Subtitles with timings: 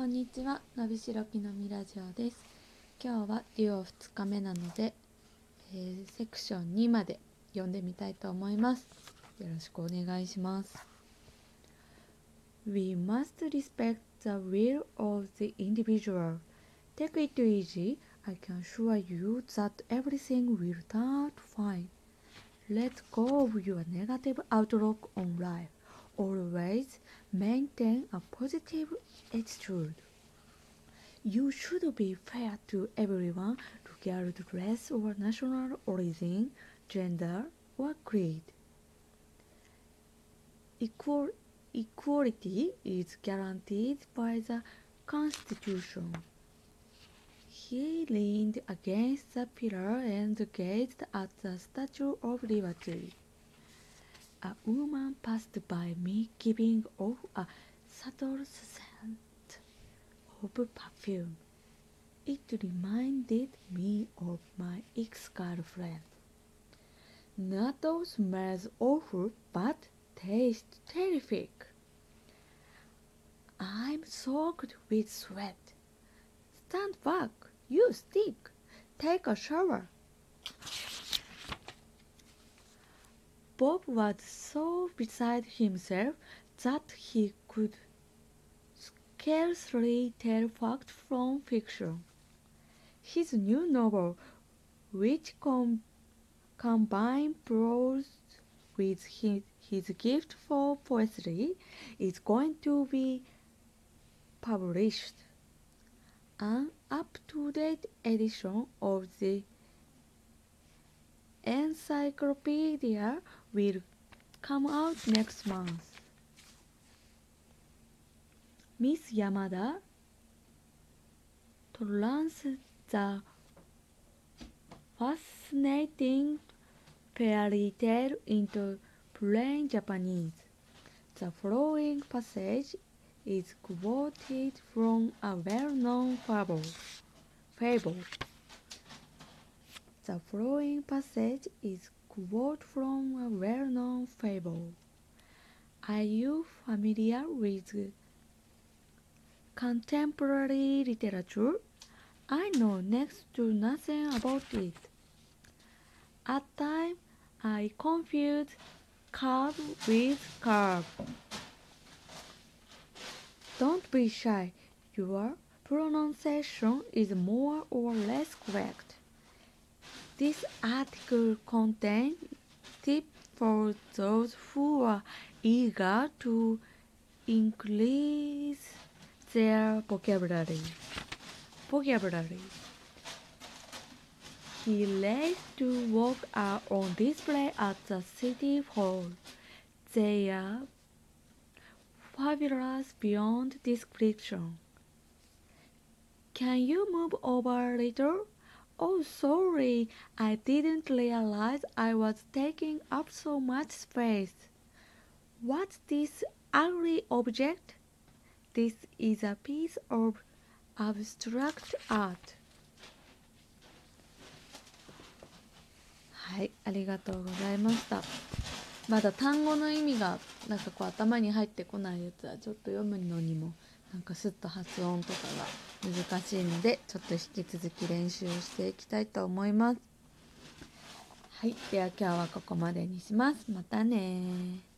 [0.00, 2.42] こんにちは、のびしろきのみラジオです。
[3.04, 4.94] 今日はデュオ2日目なので、
[5.74, 7.20] えーセクション2まで
[7.50, 8.88] 読んでみたいと思います。
[9.38, 10.74] よろしくお願いします。
[12.66, 16.38] We must respect the will of the individual.
[16.96, 17.98] Take it easy.
[18.26, 21.88] I can assure you that everything will turn out fine.
[22.70, 25.68] Let go of your negative outlook on life.
[26.20, 26.98] Always
[27.32, 28.92] maintain a positive
[29.32, 29.94] attitude.
[31.24, 33.56] You should be fair to everyone,
[33.88, 36.50] regardless of race or national origin,
[36.90, 37.46] gender,
[37.78, 38.42] or creed.
[40.78, 41.30] Equal,
[41.72, 44.62] equality is guaranteed by the
[45.06, 46.14] Constitution.
[47.48, 53.14] He leaned against the pillar and gazed at the Statue of Liberty.
[54.42, 57.46] A woman passed by me giving off a
[57.86, 59.58] subtle scent
[60.42, 61.36] of perfume.
[62.24, 66.00] It reminded me of my ex-girlfriend.
[67.84, 71.66] All smells awful, but taste terrific.
[73.58, 75.74] I'm soaked with sweat.
[76.54, 77.30] Stand back,
[77.68, 78.50] you stink.
[78.98, 79.90] Take a shower.
[83.60, 86.14] Bob was so beside himself
[86.62, 87.76] that he could
[88.74, 92.02] scarcely tell fact from fiction.
[93.02, 94.16] His new novel,
[94.92, 95.82] which com-
[96.56, 98.08] combines prose
[98.78, 101.52] with his, his gift for poetry,
[101.98, 103.22] is going to be
[104.40, 105.16] published.
[106.38, 109.42] An up-to-date edition of the
[111.50, 113.18] encyclopedia
[113.52, 113.82] will
[114.40, 116.00] come out next month.
[118.78, 119.78] Miss Yamada
[121.76, 122.46] turns
[122.90, 123.22] the
[124.98, 126.38] fascinating
[127.14, 128.78] fairy tale into
[129.12, 130.32] plain Japanese.
[131.18, 132.76] The following passage
[133.26, 136.62] is quoted from a well-known fable.
[137.56, 137.96] fable.
[140.10, 144.72] The following passage is quote from a well-known fable.
[145.86, 147.72] Are you familiar with
[149.54, 151.52] contemporary literature?
[152.28, 154.74] I know next to nothing about it.
[156.26, 156.98] At times,
[157.44, 158.48] I confuse
[159.12, 160.86] curve with curve.
[163.60, 164.50] Don't be shy.
[164.96, 168.89] Your pronunciation is more or less correct.
[170.20, 172.18] This article contains
[172.82, 175.02] tips for those who are
[175.42, 176.58] eager to
[177.26, 178.74] increase
[179.32, 180.60] their vocabulary.
[181.70, 182.38] Vocabulary.
[184.66, 189.06] He likes to work are on display at the city hall.
[189.94, 190.66] They are
[192.14, 194.58] fabulous beyond description.
[196.34, 198.26] Can you move over a little?
[198.79, 204.33] Oh, sorry, I didn't realize I was taking up so much space.
[205.41, 206.23] What's this
[206.53, 207.75] ugly object?
[208.53, 210.21] This is a piece of
[210.77, 212.35] abstract art.
[216.11, 218.01] はい、ありがとうございました。
[218.89, 223.53] まだ単語の意味がなんかこう頭に入ってこないやつはちょっと読むのにも
[223.92, 225.52] なんかスッと発音とかが
[225.82, 229.80] 難しいのでちょっと引き続き練習をしていきたいと思います。
[231.30, 233.50] はい、では今日はここまでにします。
[233.50, 234.69] またね